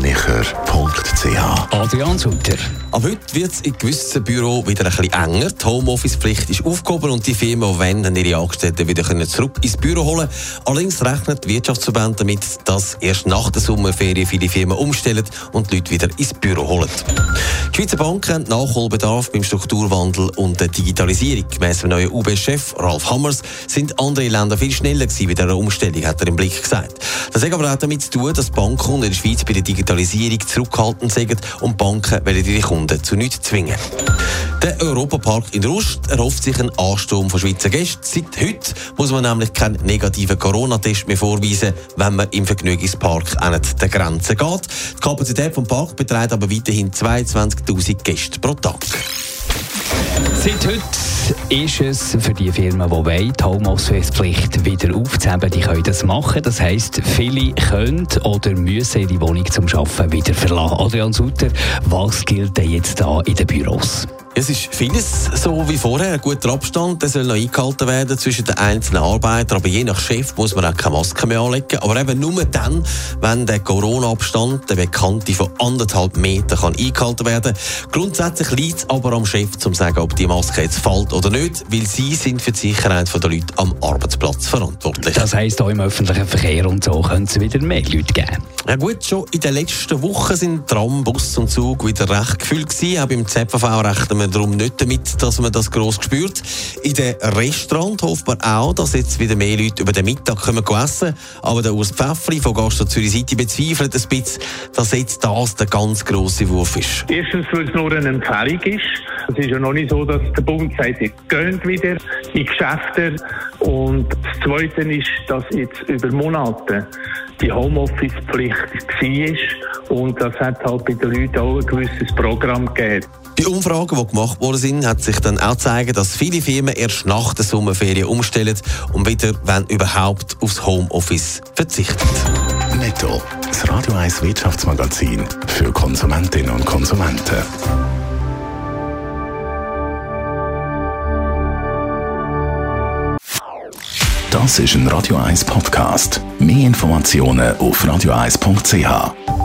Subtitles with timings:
[0.00, 2.56] blasergreinicher.ch Adrian Sutter.
[2.92, 5.50] Ab heute wird es in gewissen Büros wieder ein bisschen enger.
[5.50, 10.04] Die Homeoffice-Pflicht ist aufgehoben und die Firmen, wollen, ihre Angestellten wieder können zurück ins Büro
[10.04, 10.28] holen
[10.64, 15.76] Allerdings rechnet die Wirtschaftsverband damit, dass erst nach der Sommerferien viele Firmen umstellen und die
[15.76, 16.88] Leute wieder ins Büro holen.
[17.72, 21.44] Die Schweizer Banken haben Nachholbedarf beim Strukturwandel und der Digitalisierung.
[21.48, 26.04] Gemäss dem neuen UB-Chef Ralf Hammers sind andere Länder viel schneller gewesen bei dieser Umstellung,
[26.04, 26.94] hat er im Blick gesagt.
[27.32, 29.89] Das hat aber auch damit zu tun, dass Banken in der Schweiz bei der Digitalisierung
[30.46, 33.76] zurückhaltend sind und Banken wollen ihre Kunden zu nichts zwingen.
[34.62, 38.02] Der Europapark in Rust erhofft sich einen Ansturm von Schweizer Gästen.
[38.02, 43.60] Seit heute muss man nämlich keinen negativen Corona-Test mehr vorweisen, wenn man im Vergnügungspark an
[43.80, 44.68] der Grenze geht.
[44.96, 48.86] Die Kapazität des Parks beträgt aber weiterhin 22.000 Gäste pro Tag.
[50.34, 50.82] Seit heute
[51.48, 56.42] ist es für die Firmen, die wollen, die Homeoffice-Pflicht wieder aufzuheben, die können das machen.
[56.42, 60.76] Das heisst, viele können oder müssen ihre Wohnung zum Arbeiten wieder verlassen.
[60.78, 61.48] Adrian Sutter,
[61.84, 64.06] was gilt denn jetzt da in den Büros?
[64.40, 66.14] Es ist vieles so wie vorher.
[66.14, 69.58] Ein guter Abstand der soll noch eingehalten werden zwischen den einzelnen Arbeitern.
[69.58, 71.78] Aber je nach Chef muss man auch keine Maske mehr anlegen.
[71.80, 72.82] Aber eben nur dann,
[73.20, 77.52] wenn der Corona-Abstand, der bekannte von anderthalb Metern, kann eingehalten werden
[77.92, 81.62] Grundsätzlich liegt es aber am Chef, zu sagen, ob die Maske jetzt fällt oder nicht,
[81.70, 85.16] weil sie sind für die Sicherheit der Leute am Arbeitsplatz verantwortlich.
[85.16, 88.42] Das heisst, auch im öffentlichen Verkehr und so können es wieder mehr Leute geben.
[88.66, 92.70] Ja gut, schon in den letzten Wochen sind Tram, Bus und Zug wieder recht gefüllt
[92.70, 93.02] gewesen.
[93.02, 96.42] Auch beim ZVV rechnen wir darum nicht damit, dass man das gross spürt.
[96.82, 100.64] In den Restaurant hofft man auch, dass jetzt wieder mehr Leute über den Mittag kommen
[100.82, 104.42] essen Aber der Urs Pfeffli von Gastro Zürich City bezweifelt ein bisschen,
[104.74, 107.04] dass jetzt das der ganz grosse Wurf ist.
[107.08, 108.84] Erstens, weil es nur eine Empfehlung ist.
[109.28, 111.96] Es ist ja noch nicht so, dass der Bund sagt, ihr geht wieder
[112.34, 113.16] in Geschäfte.
[113.60, 116.86] Und das Zweite ist, dass jetzt über Monate
[117.40, 118.56] die Homeoffice-Pflicht
[119.00, 119.96] war.
[119.96, 123.06] Und das hat halt bei den Leuten auch ein gewisses Programm gegeben.
[123.40, 127.06] Bei Umfragen, die gemacht worden sind, hat sich dann auch gezeigt, dass viele Firmen erst
[127.06, 128.54] nach der Sommerferien umstellen
[128.92, 132.06] und wieder, wenn überhaupt, aufs Homeoffice verzichten.
[132.78, 133.22] Netto.
[133.48, 137.42] Das Radio 1 Wirtschaftsmagazin für Konsumentinnen und Konsumenten.
[144.30, 146.20] Das ist ein Radio 1 Podcast.
[146.38, 149.39] Mehr Informationen auf radio1.ch.